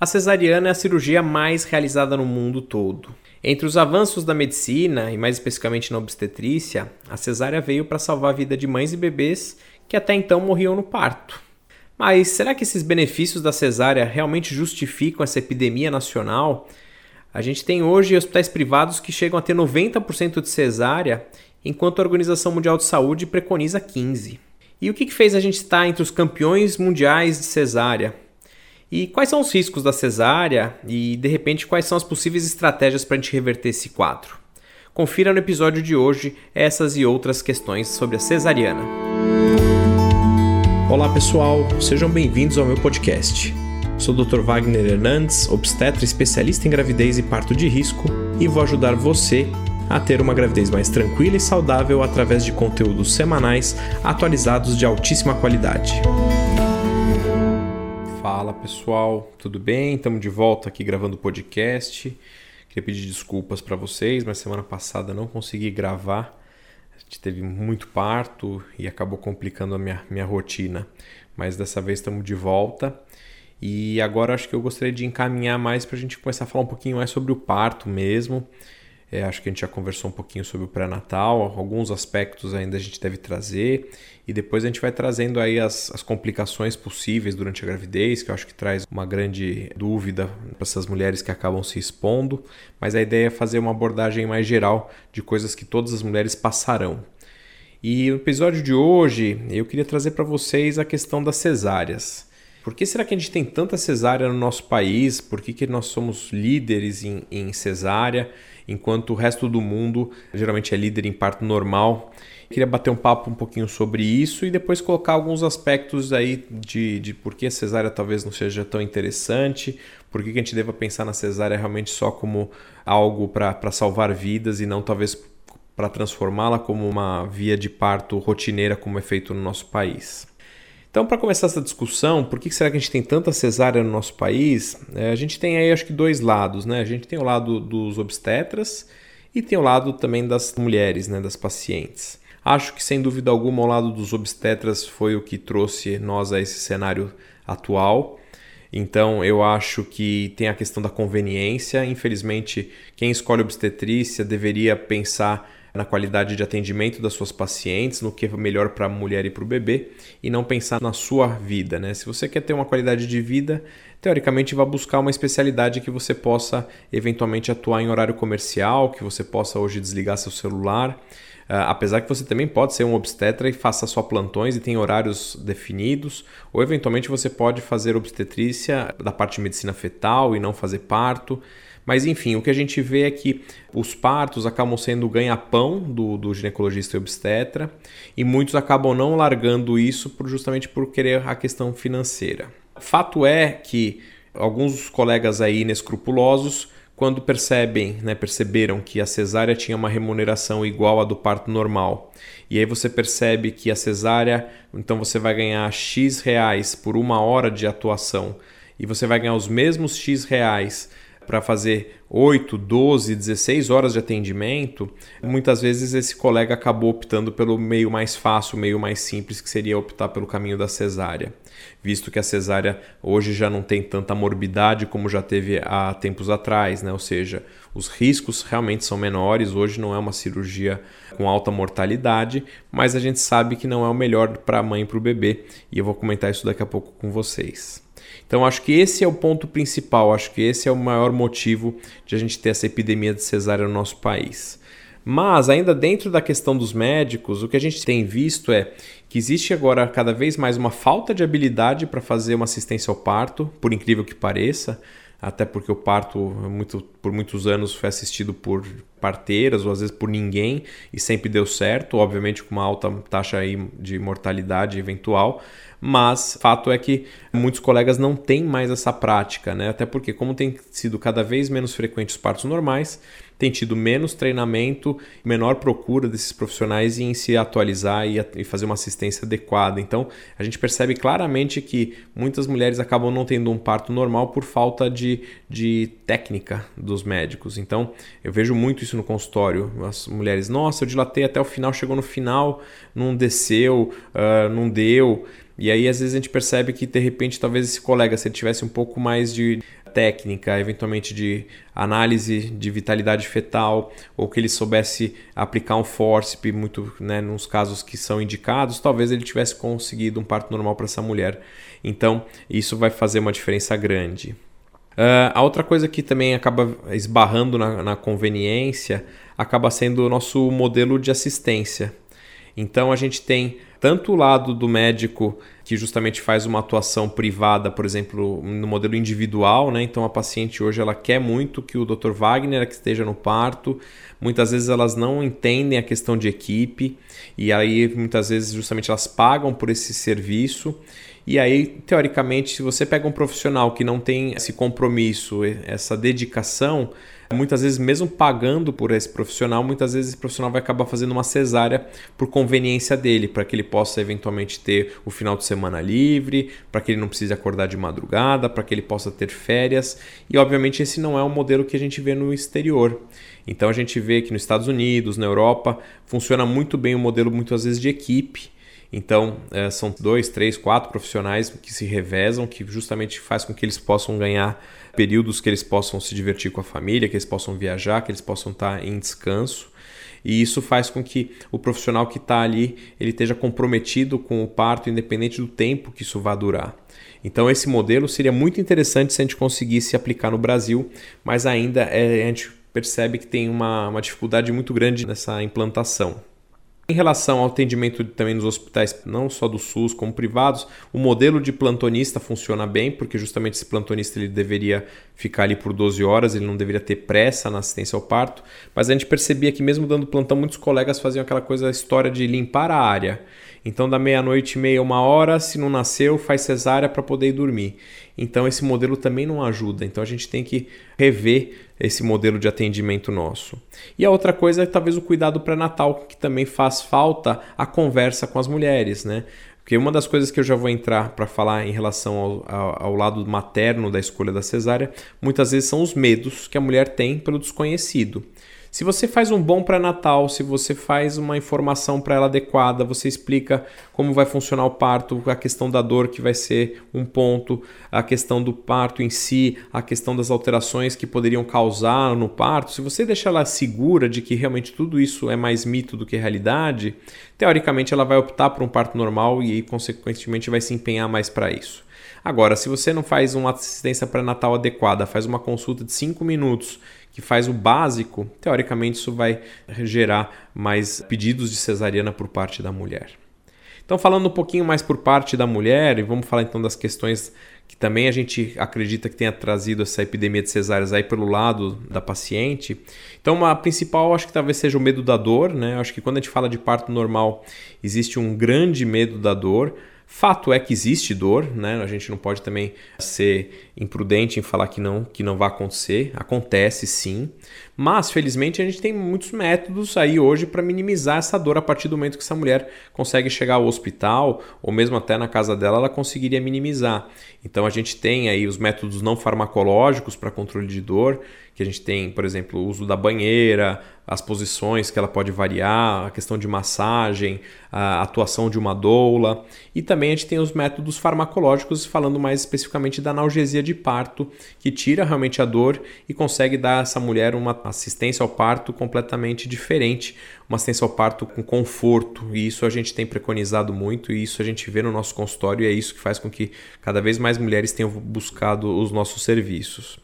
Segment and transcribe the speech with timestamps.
[0.00, 3.12] A cesariana é a cirurgia mais realizada no mundo todo.
[3.42, 8.32] Entre os avanços da medicina, e mais especificamente na obstetrícia, a cesárea veio para salvar
[8.32, 9.58] a vida de mães e bebês
[9.88, 11.40] que até então morriam no parto.
[11.98, 16.68] Mas será que esses benefícios da cesárea realmente justificam essa epidemia nacional?
[17.34, 21.26] A gente tem hoje hospitais privados que chegam a ter 90% de cesárea,
[21.64, 24.38] enquanto a Organização Mundial de Saúde preconiza 15%.
[24.80, 28.14] E o que fez a gente estar entre os campeões mundiais de cesárea?
[28.90, 33.04] E quais são os riscos da cesárea e, de repente, quais são as possíveis estratégias
[33.04, 34.38] para a gente reverter esse quadro?
[34.94, 38.80] Confira no episódio de hoje essas e outras questões sobre a cesariana.
[40.90, 43.54] Olá pessoal, sejam bem-vindos ao meu podcast.
[43.98, 44.40] Sou o Dr.
[44.40, 48.08] Wagner Hernandes, obstetra especialista em gravidez e parto de risco,
[48.40, 49.46] e vou ajudar você
[49.90, 55.34] a ter uma gravidez mais tranquila e saudável através de conteúdos semanais atualizados de altíssima
[55.34, 56.00] qualidade.
[58.38, 59.96] Fala pessoal, tudo bem?
[59.96, 62.16] Estamos de volta aqui gravando o podcast.
[62.68, 66.40] Queria pedir desculpas para vocês, mas semana passada não consegui gravar.
[66.94, 70.86] A gente teve muito parto e acabou complicando a minha, minha rotina.
[71.36, 72.96] Mas dessa vez estamos de volta.
[73.60, 76.62] E agora acho que eu gostaria de encaminhar mais para a gente começar a falar
[76.62, 78.46] um pouquinho mais sobre o parto mesmo.
[79.10, 82.76] É, acho que a gente já conversou um pouquinho sobre o pré-natal, alguns aspectos ainda
[82.76, 83.90] a gente deve trazer
[84.26, 88.30] e depois a gente vai trazendo aí as, as complicações possíveis durante a gravidez, que
[88.30, 92.44] eu acho que traz uma grande dúvida para essas mulheres que acabam se expondo,
[92.78, 96.34] mas a ideia é fazer uma abordagem mais geral de coisas que todas as mulheres
[96.34, 97.02] passarão.
[97.82, 102.28] E no episódio de hoje eu queria trazer para vocês a questão das cesáreas.
[102.62, 105.22] Por que será que a gente tem tanta cesárea no nosso país?
[105.22, 108.30] Por que, que nós somos líderes em, em cesárea?
[108.68, 112.12] Enquanto o resto do mundo geralmente é líder em parto normal.
[112.50, 117.00] Queria bater um papo um pouquinho sobre isso e depois colocar alguns aspectos aí de,
[117.00, 119.78] de por que a cesárea talvez não seja tão interessante,
[120.10, 122.50] por que a gente deva pensar na cesárea realmente só como
[122.86, 125.16] algo para salvar vidas e não talvez
[125.76, 130.26] para transformá-la como uma via de parto rotineira como é feito no nosso país.
[130.90, 133.90] Então, para começar essa discussão, por que será que a gente tem tanta cesárea no
[133.90, 134.76] nosso país?
[134.94, 136.80] É, a gente tem aí, acho que, dois lados, né?
[136.80, 138.88] A gente tem o lado dos obstetras
[139.34, 141.20] e tem o lado também das mulheres, né?
[141.20, 142.18] Das pacientes.
[142.42, 146.40] Acho que, sem dúvida alguma, o lado dos obstetras foi o que trouxe nós a
[146.40, 147.12] esse cenário
[147.46, 148.18] atual.
[148.72, 151.84] Então, eu acho que tem a questão da conveniência.
[151.84, 158.26] Infelizmente, quem escolhe obstetrícia deveria pensar na qualidade de atendimento das suas pacientes, no que
[158.26, 159.88] é melhor para a mulher e para o bebê,
[160.22, 161.78] e não pensar na sua vida.
[161.78, 161.94] Né?
[161.94, 163.62] Se você quer ter uma qualidade de vida,
[164.00, 169.22] teoricamente vá buscar uma especialidade que você possa eventualmente atuar em horário comercial, que você
[169.24, 171.00] possa hoje desligar seu celular.
[171.48, 174.76] Uh, apesar que você também pode ser um obstetra e faça só plantões e tem
[174.76, 180.52] horários definidos, ou eventualmente você pode fazer obstetrícia da parte de medicina fetal e não
[180.52, 181.42] fazer parto.
[181.88, 183.40] Mas enfim, o que a gente vê é que
[183.72, 187.72] os partos acabam sendo o ganha-pão do, do ginecologista e obstetra,
[188.14, 192.52] e muitos acabam não largando isso por, justamente por querer a questão financeira.
[192.78, 194.02] Fato é que
[194.34, 201.00] alguns colegas aí inescrupulosos quando percebem, né, perceberam que a cesárea tinha uma remuneração igual
[201.00, 202.12] à do parto normal.
[202.50, 207.18] E aí você percebe que a cesárea, então você vai ganhar X reais por uma
[207.22, 208.36] hora de atuação
[208.78, 210.90] e você vai ganhar os mesmos X reais
[211.28, 214.90] para fazer 8, 12, 16 horas de atendimento,
[215.22, 219.76] muitas vezes esse colega acabou optando pelo meio mais fácil, meio mais simples, que seria
[219.76, 221.34] optar pelo caminho da cesárea.
[221.82, 226.30] Visto que a cesárea hoje já não tem tanta morbidade como já teve há tempos
[226.30, 226.90] atrás, né?
[226.92, 227.44] ou seja,
[227.74, 229.54] os riscos realmente são menores.
[229.54, 230.80] Hoje não é uma cirurgia
[231.14, 234.80] com alta mortalidade, mas a gente sabe que não é o melhor para a mãe
[234.80, 237.86] e para o bebê, e eu vou comentar isso daqui a pouco com vocês.
[238.28, 241.74] Então acho que esse é o ponto principal, acho que esse é o maior motivo
[242.06, 244.60] de a gente ter essa epidemia de cesárea no nosso país.
[245.02, 248.70] Mas ainda dentro da questão dos médicos, o que a gente tem visto é
[249.08, 252.96] que existe agora cada vez mais uma falta de habilidade para fazer uma assistência ao
[252.96, 254.78] parto, por incrível que pareça
[255.20, 258.64] até porque o parto muito, por muitos anos foi assistido por
[259.00, 260.62] parteiras ou às vezes por ninguém
[260.92, 265.42] e sempre deu certo, obviamente com uma alta taxa aí de mortalidade eventual,
[265.80, 269.68] mas fato é que muitos colegas não têm mais essa prática, né?
[269.68, 273.00] Até porque como tem sido cada vez menos frequentes os partos normais,
[273.38, 279.24] tem tido menos treinamento, menor procura desses profissionais em se atualizar e, fazer uma assistência
[279.24, 279.80] adequada.
[279.80, 284.42] Então, a gente percebe claramente que muitas mulheres acabam não tendo um parto normal por
[284.42, 287.56] falta de, de técnica dos médicos.
[287.56, 287.92] Então,
[288.24, 289.70] eu vejo muito isso no consultório.
[289.84, 292.60] As mulheres, nossa, eu dilatei até o final, chegou no final,
[292.92, 295.26] não desceu, uh, não deu.
[295.58, 298.34] E aí às vezes a gente percebe que de repente talvez esse colega, se ele
[298.34, 301.44] tivesse um pouco mais de técnica, eventualmente de
[301.74, 307.82] análise de vitalidade fetal, ou que ele soubesse aplicar um forceps muito, né, nos casos
[307.82, 311.40] que são indicados, talvez ele tivesse conseguido um parto normal para essa mulher.
[311.82, 314.36] Então, isso vai fazer uma diferença grande.
[314.92, 319.04] Uh, a outra coisa que também acaba esbarrando na, na conveniência
[319.36, 321.94] acaba sendo o nosso modelo de assistência.
[322.60, 327.70] Então a gente tem tanto o lado do médico que justamente faz uma atuação privada,
[327.70, 329.80] por exemplo, no modelo individual, né?
[329.80, 332.10] Então a paciente hoje ela quer muito que o Dr.
[332.10, 333.78] Wagner esteja no parto.
[334.20, 336.98] Muitas vezes elas não entendem a questão de equipe
[337.36, 340.76] e aí muitas vezes justamente elas pagam por esse serviço.
[341.24, 346.90] E aí, teoricamente, se você pega um profissional que não tem esse compromisso, essa dedicação,
[347.34, 351.22] Muitas vezes, mesmo pagando por esse profissional, muitas vezes esse profissional vai acabar fazendo uma
[351.22, 351.86] cesárea
[352.16, 356.80] por conveniência dele, para que ele possa eventualmente ter o final de semana livre, para
[356.80, 359.98] que ele não precise acordar de madrugada, para que ele possa ter férias.
[360.30, 362.98] E obviamente esse não é um modelo que a gente vê no exterior.
[363.46, 367.30] Então a gente vê que nos Estados Unidos, na Europa, funciona muito bem o modelo
[367.30, 368.50] muitas vezes de equipe.
[368.92, 373.64] Então, é, são dois, três, quatro profissionais que se revezam, que justamente faz com que
[373.64, 374.62] eles possam ganhar
[374.96, 378.20] períodos que eles possam se divertir com a família, que eles possam viajar, que eles
[378.20, 379.70] possam estar em descanso.
[380.24, 384.48] E isso faz com que o profissional que está ali ele esteja comprometido com o
[384.48, 386.76] parto, independente do tempo que isso vá durar.
[387.22, 390.90] Então esse modelo seria muito interessante se a gente conseguisse aplicar no Brasil,
[391.22, 396.20] mas ainda é, a gente percebe que tem uma, uma dificuldade muito grande nessa implantação.
[396.90, 401.38] Em relação ao atendimento também nos hospitais, não só do SUS como privados, o modelo
[401.38, 406.34] de plantonista funciona bem, porque justamente esse plantonista ele deveria ficar ali por 12 horas,
[406.34, 408.42] ele não deveria ter pressa na assistência ao parto,
[408.74, 412.10] mas a gente percebia que mesmo dando plantão, muitos colegas faziam aquela coisa, a história
[412.10, 413.20] de limpar a área.
[413.64, 417.32] Então, da meia-noite e meia, uma hora, se não nasceu, faz cesárea para poder ir
[417.32, 417.76] dormir.
[418.16, 419.84] Então, esse modelo também não ajuda.
[419.84, 420.68] Então, a gente tem que
[420.98, 423.60] rever esse modelo de atendimento nosso.
[423.98, 428.26] E a outra coisa é talvez o cuidado pré-natal, que também faz falta a conversa
[428.26, 429.24] com as mulheres, né?
[429.68, 432.82] Porque uma das coisas que eu já vou entrar para falar em relação ao, ao,
[432.84, 434.90] ao, lado materno da escolha da cesárea,
[435.20, 438.24] muitas vezes são os medos que a mulher tem pelo desconhecido.
[438.78, 443.08] Se você faz um bom pré-natal, se você faz uma informação para ela adequada, você
[443.08, 447.60] explica como vai funcionar o parto, a questão da dor que vai ser um ponto,
[447.90, 452.70] a questão do parto em si, a questão das alterações que poderiam causar no parto,
[452.70, 456.16] se você deixar ela segura de que realmente tudo isso é mais mito do que
[456.16, 456.94] realidade,
[457.36, 461.50] teoricamente ela vai optar por um parto normal e consequentemente vai se empenhar mais para
[461.50, 461.82] isso.
[462.24, 466.78] Agora, se você não faz uma assistência pré-natal adequada, faz uma consulta de 5 minutos
[467.18, 469.40] que faz o básico, teoricamente isso vai
[469.80, 473.10] gerar mais pedidos de cesariana por parte da mulher.
[473.84, 477.32] Então, falando um pouquinho mais por parte da mulher, e vamos falar então das questões
[477.66, 481.72] que também a gente acredita que tenha trazido essa epidemia de cesáreas aí pelo lado
[481.90, 482.80] da paciente.
[483.20, 485.74] Então, a principal acho que talvez seja o medo da dor, né?
[485.74, 487.44] Acho que quando a gente fala de parto normal,
[487.82, 489.74] existe um grande medo da dor.
[490.10, 491.82] Fato é que existe dor, né?
[491.82, 496.12] A gente não pode também ser imprudente em falar que não, que não vai acontecer.
[496.16, 497.30] Acontece sim,
[497.80, 501.86] mas felizmente a gente tem muitos métodos aí hoje para minimizar essa dor a partir
[501.86, 505.76] do momento que essa mulher consegue chegar ao hospital ou mesmo até na casa dela,
[505.76, 507.06] ela conseguiria minimizar.
[507.44, 511.20] Então a gente tem aí os métodos não farmacológicos para controle de dor,
[511.54, 515.30] que a gente tem, por exemplo, o uso da banheira, as posições que ela pode
[515.32, 519.44] variar, a questão de massagem, a atuação de uma doula.
[519.74, 524.30] E também a gente tem os métodos farmacológicos, falando mais especificamente da analgesia de parto,
[524.58, 528.72] que tira realmente a dor e consegue dar a essa mulher uma assistência ao parto
[528.72, 530.16] completamente diferente,
[530.48, 532.24] uma assistência ao parto com conforto.
[532.34, 535.64] E isso a gente tem preconizado muito e isso a gente vê no nosso consultório
[535.64, 539.22] e é isso que faz com que cada vez mais mulheres tenham buscado os nossos
[539.22, 539.98] serviços.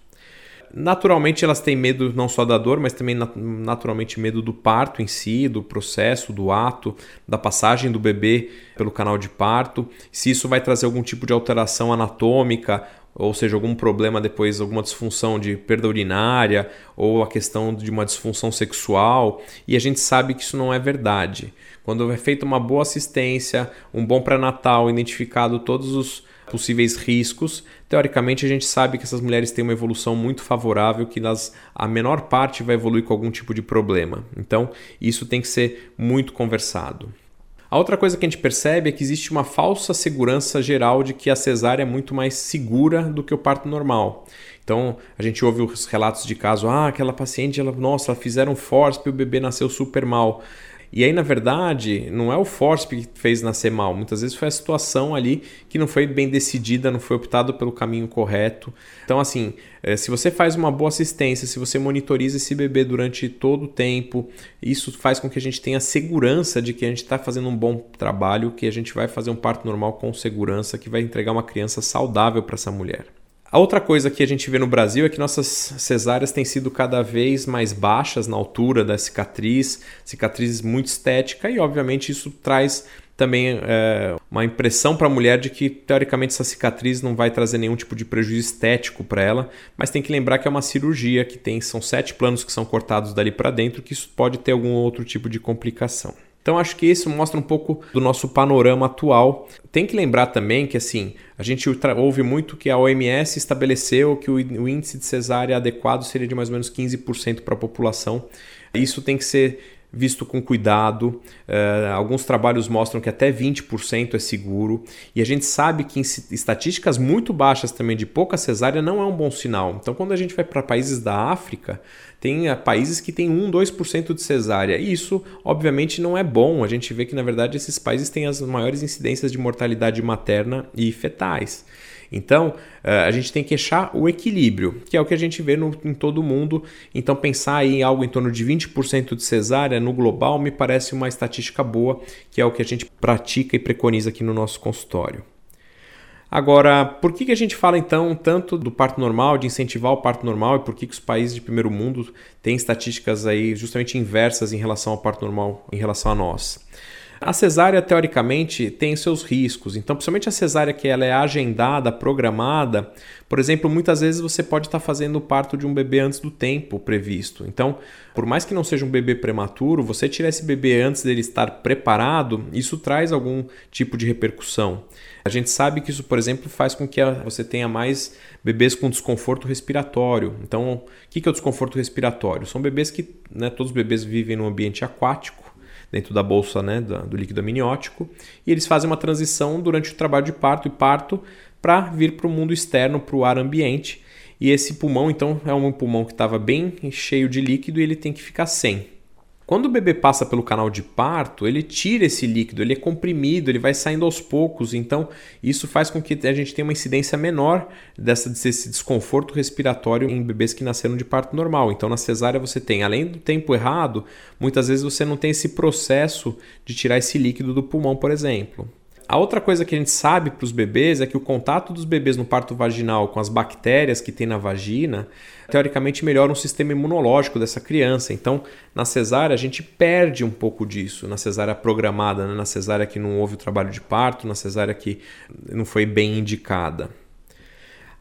[0.77, 5.07] Naturalmente elas têm medo não só da dor, mas também naturalmente medo do parto em
[5.07, 6.97] si, do processo, do ato,
[7.29, 11.33] da passagem do bebê pelo canal de parto, se isso vai trazer algum tipo de
[11.33, 12.83] alteração anatômica,
[13.15, 18.05] ou seja, algum problema depois, alguma disfunção de perda urinária ou a questão de uma
[18.05, 21.55] disfunção sexual, e a gente sabe que isso não é verdade.
[21.85, 28.45] Quando é feita uma boa assistência, um bom pré-natal, identificado todos os possíveis riscos, teoricamente
[28.45, 32.23] a gente sabe que essas mulheres têm uma evolução muito favorável, que nas, a menor
[32.23, 34.25] parte vai evoluir com algum tipo de problema.
[34.37, 37.13] Então, isso tem que ser muito conversado.
[37.75, 41.13] A outra coisa que a gente percebe é que existe uma falsa segurança geral de
[41.13, 44.27] que a cesárea é muito mais segura do que o parto normal.
[44.63, 49.01] Então, a gente ouve os relatos de caso, ah, aquela paciente, ela, nossa, fizeram force
[49.05, 50.45] e o bebê nasceu super mal.
[50.93, 53.95] E aí, na verdade, não é o force que fez nascer mal.
[53.95, 57.73] Muitas vezes foi a situação ali que não foi bem decidida, não foi optado pelo
[57.73, 58.73] caminho correto.
[59.05, 63.29] Então, assim, eh, se você faz uma boa assistência, se você monitoriza esse bebê durante
[63.29, 64.29] todo o tempo,
[64.63, 67.57] isso faz com que a gente tenha segurança de que a gente está fazendo um
[67.57, 71.33] bom trabalho, que a gente vai fazer um parto normal com segurança, que vai entregar
[71.33, 73.07] uma criança saudável para essa mulher.
[73.55, 76.73] A outra coisa que a gente vê no Brasil é que nossas cesáreas têm sido
[76.73, 82.85] cada vez mais baixas na altura da cicatriz, cicatrizes muito estética, e obviamente isso traz
[83.17, 87.59] também é, uma impressão para a mulher de que teoricamente essa cicatriz não vai trazer
[87.59, 91.25] nenhum tipo de prejuízo estético para ela, mas tem que lembrar que é uma cirurgia
[91.25, 94.51] que tem são sete planos que são cortados dali para dentro, que isso pode ter
[94.51, 96.13] algum outro tipo de complicação.
[96.45, 99.49] Então acho que isso mostra um pouco do nosso panorama atual.
[99.73, 104.31] Tem que lembrar também que assim, a gente ouve muito que a OMS estabeleceu que
[104.31, 108.27] o índice de cesárea adequado seria de mais ou menos 15% para a população.
[108.75, 109.59] Isso tem que ser
[109.95, 111.21] visto com cuidado.
[111.49, 114.85] Uh, alguns trabalhos mostram que até 20% é seguro.
[115.15, 119.07] E a gente sabe que em estatísticas muito baixas também de pouca cesárea não é
[119.07, 119.79] um bom sinal.
[119.81, 121.81] Então, quando a gente vai para países da África,
[122.21, 124.77] tem uh, países que têm 1, 2% de cesárea.
[124.77, 126.65] E isso, obviamente, não é bom.
[126.65, 130.67] A gente vê que, na verdade, esses países têm as maiores incidências de mortalidade materna
[130.75, 131.65] e fetais.
[132.15, 132.55] Então,
[132.85, 135.57] eh, a gente tem que achar o equilíbrio, que é o que a gente vê
[135.57, 136.63] no, em todo mundo.
[136.95, 141.09] Então, pensar em algo em torno de 20% de cesárea no global me parece uma
[141.09, 145.25] estatística boa, que é o que a gente pratica e preconiza aqui no nosso consultório.
[146.31, 149.99] Agora, por que, que a gente fala então tanto do parto normal, de incentivar o
[149.99, 153.99] parto normal e por que, que os países de primeiro mundo têm estatísticas aí justamente
[153.99, 156.65] inversas em relação ao parto normal, em relação a nós?
[157.21, 159.77] A cesárea, teoricamente, tem seus riscos.
[159.77, 162.93] Então, principalmente a cesárea que ela é agendada, programada,
[163.29, 166.31] por exemplo, muitas vezes você pode estar fazendo o parto de um bebê antes do
[166.31, 167.45] tempo previsto.
[167.47, 167.79] Então,
[168.15, 171.51] por mais que não seja um bebê prematuro, você tirar esse bebê antes dele estar
[171.63, 174.85] preparado, isso traz algum tipo de repercussão.
[175.25, 178.91] A gente sabe que isso, por exemplo, faz com que você tenha mais bebês com
[178.91, 180.35] desconforto respiratório.
[180.43, 182.47] Então, o que é o desconforto respiratório?
[182.47, 185.44] São bebês que, né, todos os bebês vivem num ambiente aquático
[185.95, 188.11] dentro da bolsa né, do líquido amniótico,
[188.45, 191.23] e eles fazem uma transição durante o trabalho de parto e parto
[191.63, 194.03] para vir para o mundo externo, para o ar ambiente.
[194.41, 197.95] E esse pulmão, então, é um pulmão que estava bem cheio de líquido e ele
[197.95, 198.94] tem que ficar sem.
[199.47, 203.51] Quando o bebê passa pelo canal de parto, ele tira esse líquido, ele é comprimido,
[203.51, 205.09] ele vai saindo aos poucos, então
[205.43, 210.23] isso faz com que a gente tenha uma incidência menor dessa, desse desconforto respiratório em
[210.23, 211.71] bebês que nasceram de parto normal.
[211.71, 214.07] Então na cesárea você tem, além do tempo errado,
[214.41, 218.67] muitas vezes você não tem esse processo de tirar esse líquido do pulmão, por exemplo.
[219.07, 221.85] A outra coisa que a gente sabe para os bebês é que o contato dos
[221.85, 225.07] bebês no parto vaginal com as bactérias que tem na vagina,
[225.51, 228.15] teoricamente melhora o sistema imunológico dessa criança.
[228.15, 228.43] Então,
[228.75, 231.07] na cesárea, a gente perde um pouco disso.
[231.07, 232.35] Na cesárea programada, né?
[232.35, 235.01] na cesárea que não houve o trabalho de parto, na cesárea que
[235.51, 236.89] não foi bem indicada.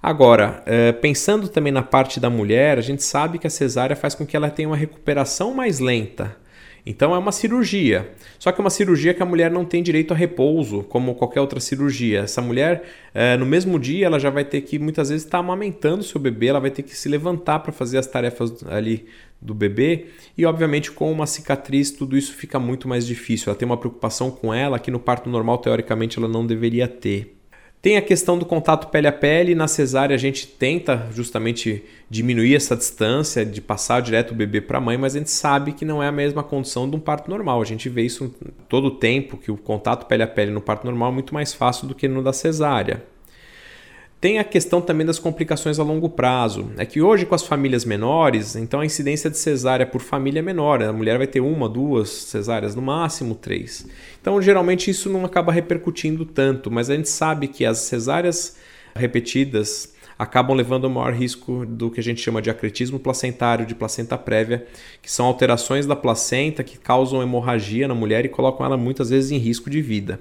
[0.02, 4.16] Agora, eh, pensando também na parte da mulher, a gente sabe que a cesárea faz
[4.16, 6.43] com que ela tenha uma recuperação mais lenta
[6.86, 8.12] então é uma cirurgia.
[8.38, 11.40] Só que é uma cirurgia que a mulher não tem direito a repouso, como qualquer
[11.40, 12.22] outra cirurgia.
[12.22, 15.44] Essa mulher, é, no mesmo dia, ela já vai ter que muitas vezes estar tá
[15.44, 19.06] amamentando seu bebê, ela vai ter que se levantar para fazer as tarefas ali
[19.42, 20.08] do bebê.
[20.38, 23.50] E obviamente, com uma cicatriz, tudo isso fica muito mais difícil.
[23.50, 27.38] Ela tem uma preocupação com ela que no parto normal, teoricamente, ela não deveria ter.
[27.84, 29.54] Tem a questão do contato pele a pele.
[29.54, 34.78] Na cesárea, a gente tenta justamente diminuir essa distância, de passar direto o bebê para
[34.78, 37.30] a mãe, mas a gente sabe que não é a mesma condição de um parto
[37.30, 37.62] normal.
[37.62, 38.34] A gente vê isso
[38.70, 41.54] todo o tempo, que o contato pele a pele no parto normal é muito mais
[41.54, 43.04] fácil do que no da cesárea.
[44.24, 46.72] Tem a questão também das complicações a longo prazo.
[46.78, 50.42] É que hoje, com as famílias menores, então a incidência de cesárea por família é
[50.42, 50.82] menor.
[50.82, 53.86] A mulher vai ter uma, duas cesáreas, no máximo três.
[54.22, 58.56] Então, geralmente, isso não acaba repercutindo tanto, mas a gente sabe que as cesáreas
[58.96, 63.76] repetidas acabam levando ao maior risco do que a gente chama de acretismo placentário, de
[63.76, 64.66] placenta prévia,
[65.02, 69.32] que são alterações da placenta que causam hemorragia na mulher e colocam ela muitas vezes
[69.32, 70.18] em risco de vida.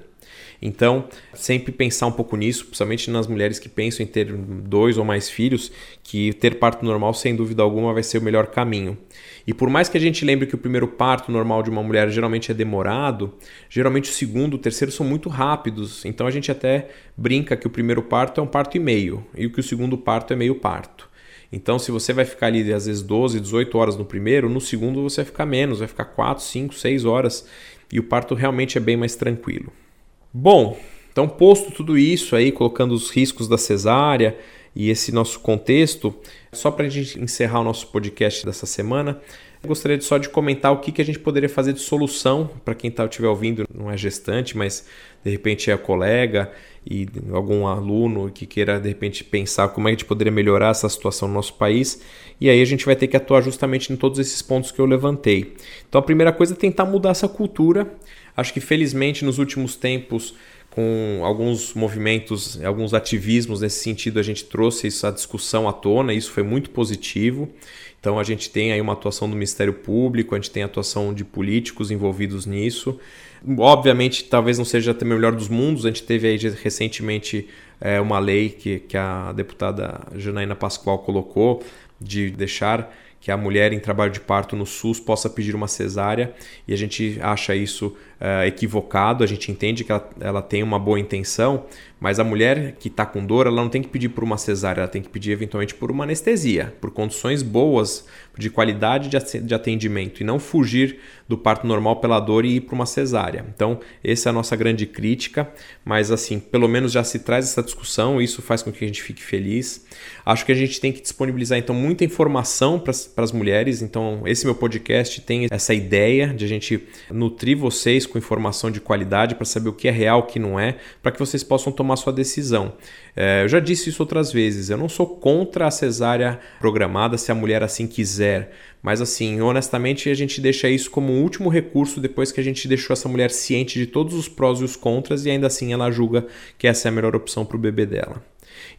[0.65, 5.03] Então, sempre pensar um pouco nisso, principalmente nas mulheres que pensam em ter dois ou
[5.03, 5.69] mais filhos,
[6.01, 8.97] que ter parto normal, sem dúvida alguma, vai ser o melhor caminho.
[9.45, 12.09] E por mais que a gente lembre que o primeiro parto normal de uma mulher
[12.09, 13.33] geralmente é demorado,
[13.69, 16.05] geralmente o segundo, o terceiro são muito rápidos.
[16.05, 19.49] Então a gente até brinca que o primeiro parto é um parto e meio e
[19.49, 21.09] que o segundo parto é meio parto.
[21.51, 25.03] Então, se você vai ficar ali às vezes 12, 18 horas no primeiro, no segundo
[25.03, 27.45] você vai ficar menos, vai ficar 4, 5, 6 horas
[27.91, 29.71] e o parto realmente é bem mais tranquilo.
[30.35, 30.75] Bom,
[31.11, 34.35] então posto tudo isso aí, colocando os riscos da cesárea
[34.75, 36.11] e esse nosso contexto,
[36.51, 39.21] só para a gente encerrar o nosso podcast dessa semana,
[39.61, 42.73] eu gostaria só de comentar o que, que a gente poderia fazer de solução para
[42.73, 44.87] quem está estiver ouvindo, não é gestante, mas
[45.23, 46.51] de repente é colega
[46.85, 50.71] e algum aluno que queira de repente pensar como é que a gente poderia melhorar
[50.71, 52.01] essa situação no nosso país.
[52.41, 54.85] E aí a gente vai ter que atuar justamente em todos esses pontos que eu
[54.85, 55.53] levantei.
[55.87, 57.87] Então a primeira coisa é tentar mudar essa cultura.
[58.35, 60.33] Acho que felizmente nos últimos tempos
[60.73, 66.31] com alguns movimentos, alguns ativismos nesse sentido, a gente trouxe essa discussão à tona, isso
[66.31, 67.47] foi muito positivo.
[67.99, 71.23] Então a gente tem aí uma atuação do Ministério Público, a gente tem atuação de
[71.23, 72.99] políticos envolvidos nisso.
[73.57, 77.47] Obviamente, talvez não seja até o melhor dos mundos, a gente teve aí recentemente
[77.79, 81.61] é, uma lei que, que a deputada Janaína Pascoal colocou
[82.01, 82.91] de deixar
[83.23, 86.33] que a mulher em trabalho de parto no SUS possa pedir uma cesárea
[86.67, 90.77] e a gente acha isso uh, equivocado, a gente entende que ela, ela, tem uma
[90.77, 91.63] boa intenção,
[92.01, 94.81] mas a mulher que está com dor, ela não tem que pedir por uma cesárea,
[94.81, 98.05] ela tem que pedir eventualmente por uma anestesia, por condições boas
[98.37, 102.75] de qualidade de atendimento e não fugir do parto normal pela dor e ir para
[102.75, 103.45] uma cesárea.
[103.53, 105.49] Então, essa é a nossa grande crítica,
[105.85, 109.01] mas assim, pelo menos já se traz essa discussão, isso faz com que a gente
[109.01, 109.85] fique feliz.
[110.25, 112.91] Acho que a gente tem que disponibilizar então muita informação para
[113.23, 118.17] as mulheres, então esse meu podcast tem essa ideia de a gente nutrir vocês com
[118.17, 121.19] informação de qualidade para saber o que é real, o que não é, para que
[121.19, 122.73] vocês possam tomar sua decisão.
[123.15, 127.31] É, eu já disse isso outras vezes, eu não sou contra a cesárea programada se
[127.31, 128.22] a mulher assim quiser,
[128.81, 132.67] mas assim, honestamente, a gente deixa isso como um último recurso depois que a gente
[132.67, 135.89] deixou essa mulher ciente de todos os prós e os contras e ainda assim ela
[135.89, 136.27] julga
[136.57, 138.21] que essa é a melhor opção para o bebê dela.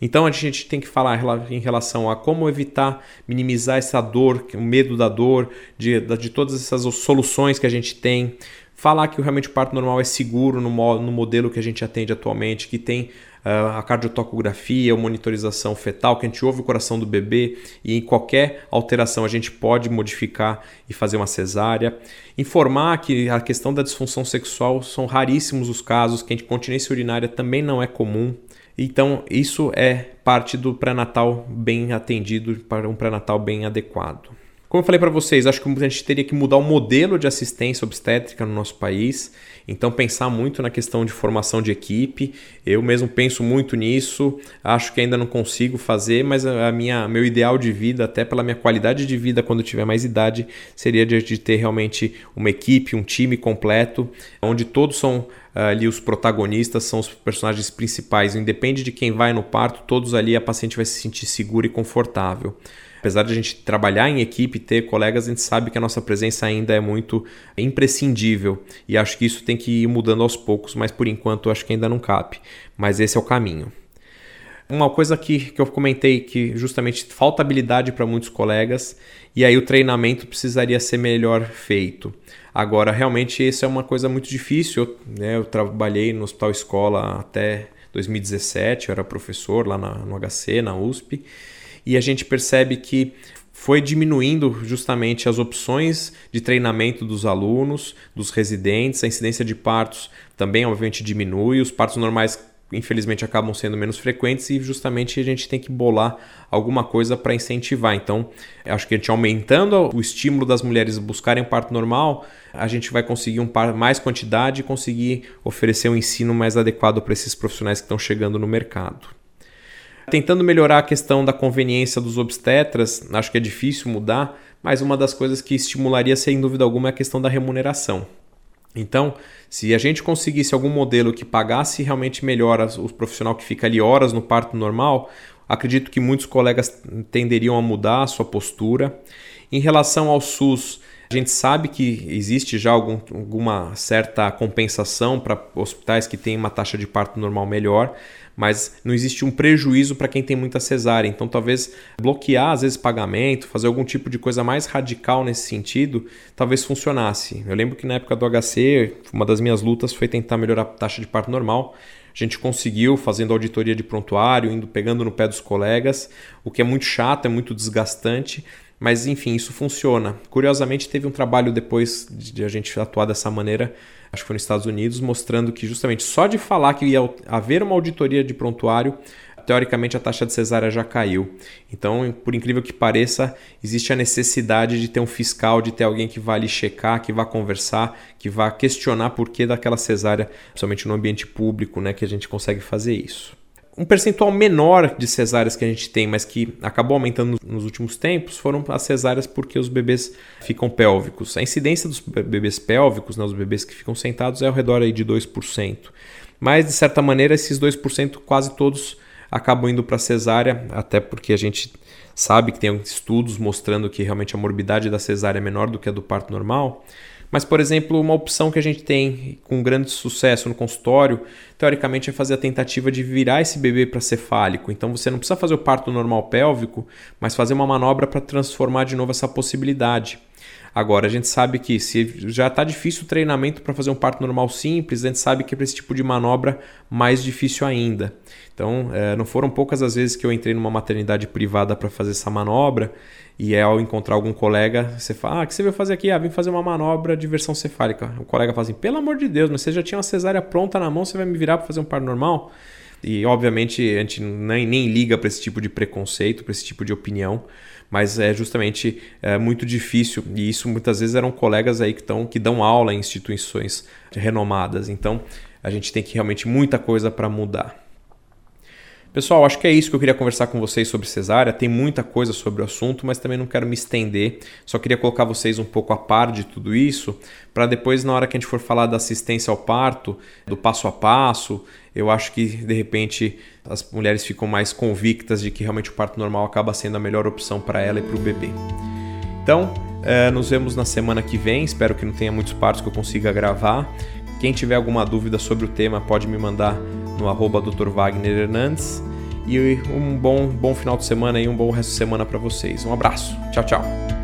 [0.01, 1.21] Então a gente tem que falar
[1.51, 5.49] em relação a como evitar, minimizar essa dor, o medo da dor,
[5.79, 8.37] de, de todas essas soluções que a gente tem.
[8.75, 12.13] Falar que realmente o parto normal é seguro no, no modelo que a gente atende
[12.13, 13.11] atualmente, que tem
[13.45, 18.01] a cardiotocografia, a monitorização fetal, que a gente ouve o coração do bebê e em
[18.01, 21.97] qualquer alteração a gente pode modificar e fazer uma cesárea.
[22.39, 27.29] Informar que a questão da disfunção sexual são raríssimos os casos, que a continência urinária
[27.29, 28.35] também não é comum.
[28.77, 34.44] Então, isso é parte do pré-natal bem atendido para um pré-natal bem adequado.
[34.75, 37.29] Como eu falei para vocês, acho que a gente teria que mudar o modelo de
[37.29, 39.31] assistência obstétrica no nosso país.
[39.69, 42.35] Então, pensar muito na questão de formação de equipe.
[42.67, 44.37] Eu mesmo penso muito nisso.
[44.65, 48.43] Acho que ainda não consigo fazer, mas a minha, meu ideal de vida, até pela
[48.43, 50.45] minha qualidade de vida quando tiver mais idade,
[50.75, 54.11] seria de, de ter realmente uma equipe, um time completo,
[54.43, 58.35] onde todos são ali os protagonistas são os personagens principais.
[58.35, 61.71] Independe de quem vai no parto, todos ali a paciente vai se sentir segura e
[61.71, 62.57] confortável
[63.05, 66.01] apesar de a gente trabalhar em equipe, ter colegas, a gente sabe que a nossa
[66.01, 67.23] presença ainda é muito
[67.55, 71.67] imprescindível e acho que isso tem que ir mudando aos poucos, mas por enquanto acho
[71.67, 72.39] que ainda não cabe.
[72.79, 73.71] Mas esse é o caminho.
[74.71, 78.97] Uma coisa que, que eu comentei que justamente falta habilidade para muitos colegas
[79.37, 82.11] e aí o treinamento precisaria ser melhor feito.
[82.55, 84.85] Agora, realmente, isso é uma coisa muito difícil.
[84.85, 90.19] Eu, né, eu trabalhei no Hospital Escola até 2017, eu era professor lá na, no
[90.19, 91.23] HC, na USP,
[91.85, 93.13] e a gente percebe que
[93.53, 100.11] foi diminuindo justamente as opções de treinamento dos alunos, dos residentes, a incidência de partos
[100.37, 102.39] também obviamente diminui, os partos normais
[102.73, 106.17] infelizmente acabam sendo menos frequentes e justamente a gente tem que bolar
[106.51, 107.95] alguma coisa para incentivar.
[107.95, 108.31] Então,
[108.65, 113.03] acho que a gente aumentando o estímulo das mulheres buscarem parto normal, a gente vai
[113.03, 117.81] conseguir um par mais quantidade e conseguir oferecer um ensino mais adequado para esses profissionais
[117.81, 119.09] que estão chegando no mercado.
[120.11, 124.97] Tentando melhorar a questão da conveniência dos obstetras, acho que é difícil mudar, mas uma
[124.97, 128.07] das coisas que estimularia, sem dúvida alguma, é a questão da remuneração.
[128.75, 129.15] Então,
[129.49, 133.81] se a gente conseguisse algum modelo que pagasse realmente melhor o profissional que fica ali
[133.81, 135.11] horas no parto normal,
[135.49, 139.01] acredito que muitos colegas tenderiam a mudar a sua postura.
[139.53, 140.81] Em relação ao SUS,
[141.15, 146.77] gente sabe que existe já algum, alguma certa compensação para hospitais que têm uma taxa
[146.77, 147.95] de parto normal melhor,
[148.37, 151.09] mas não existe um prejuízo para quem tem muita cesárea.
[151.09, 156.07] Então, talvez bloquear, às vezes, pagamento, fazer algum tipo de coisa mais radical nesse sentido,
[156.35, 157.45] talvez funcionasse.
[157.47, 160.67] Eu lembro que na época do HC, uma das minhas lutas foi tentar melhorar a
[160.67, 161.75] taxa de parto normal.
[162.15, 166.09] A gente conseguiu fazendo auditoria de prontuário, indo pegando no pé dos colegas,
[166.45, 168.45] o que é muito chato, é muito desgastante,
[168.79, 170.17] mas enfim, isso funciona.
[170.31, 173.75] Curiosamente, teve um trabalho depois de a gente atuar dessa maneira
[174.15, 177.63] acho que foi nos Estados Unidos, mostrando que justamente só de falar que ia haver
[177.63, 178.97] uma auditoria de prontuário,
[179.47, 181.37] teoricamente a taxa de cesárea já caiu.
[181.71, 186.09] Então, por incrível que pareça, existe a necessidade de ter um fiscal, de ter alguém
[186.09, 190.89] que vá ali checar, que vá conversar, que vá questionar por que daquela cesárea, principalmente
[190.89, 193.37] no ambiente público, né, que a gente consegue fazer isso.
[193.77, 197.97] Um percentual menor de cesáreas que a gente tem, mas que acabou aumentando nos últimos
[197.97, 201.37] tempos, foram as cesáreas porque os bebês ficam pélvicos.
[201.37, 204.93] A incidência dos bebês pélvicos, né, os bebês que ficam sentados, é ao redor aí
[204.93, 205.77] de 2%.
[206.39, 208.97] Mas, de certa maneira, esses 2% quase todos
[209.31, 211.73] acabam indo para cesárea, até porque a gente
[212.15, 215.89] sabe que tem estudos mostrando que realmente a morbidade da cesárea é menor do que
[215.89, 216.85] a do parto normal.
[217.35, 221.23] Mas, por exemplo, uma opção que a gente tem com grande sucesso no consultório,
[221.59, 224.71] teoricamente, é fazer a tentativa de virar esse bebê para cefálico.
[224.71, 226.87] Então, você não precisa fazer o parto normal pélvico,
[227.19, 230.21] mas fazer uma manobra para transformar de novo essa possibilidade.
[230.75, 234.21] Agora, a gente sabe que se já está difícil o treinamento para fazer um parto
[234.21, 236.59] normal simples, a gente sabe que para esse tipo de manobra,
[236.91, 238.13] mais difícil ainda.
[238.53, 242.11] Então, é, não foram poucas as vezes que eu entrei numa maternidade privada para fazer
[242.11, 242.93] essa manobra
[243.39, 246.11] e é ao encontrar algum colega, você fala: Ah, o que você veio fazer aqui?
[246.11, 248.13] Ah, vim fazer uma manobra de versão cefálica.
[248.19, 250.79] O colega fala assim: Pelo amor de Deus, mas você já tinha uma cesárea pronta
[250.79, 252.53] na mão, você vai me virar para fazer um parto normal?
[253.03, 256.85] E obviamente a gente nem, nem liga para esse tipo de preconceito, para esse tipo
[256.85, 257.45] de opinião,
[257.95, 260.25] mas é justamente é, muito difícil.
[260.35, 264.89] E isso muitas vezes eram colegas aí que, tão, que dão aula em instituições renomadas.
[264.89, 265.23] Então
[265.63, 267.84] a gente tem que realmente muita coisa para mudar.
[269.15, 271.53] Pessoal, acho que é isso que eu queria conversar com vocês sobre cesárea.
[271.53, 274.41] Tem muita coisa sobre o assunto, mas também não quero me estender.
[274.67, 277.17] Só queria colocar vocês um pouco a par de tudo isso,
[277.55, 280.89] para depois, na hora que a gente for falar da assistência ao parto, do passo
[280.89, 285.91] a passo, eu acho que de repente as mulheres ficam mais convictas de que realmente
[285.91, 288.51] o parto normal acaba sendo a melhor opção para ela e para o bebê.
[289.45, 289.73] Então,
[290.03, 291.63] é, nos vemos na semana que vem.
[291.63, 293.89] Espero que não tenha muitos partos que eu consiga gravar.
[294.41, 296.77] Quem tiver alguma dúvida sobre o tema pode me mandar
[297.19, 297.89] no arroba Dr.
[297.89, 299.03] Wagner Hernandes.
[299.47, 302.85] E um bom, bom final de semana e um bom resto de semana para vocês.
[302.87, 303.37] Um abraço.
[303.53, 304.24] Tchau, tchau.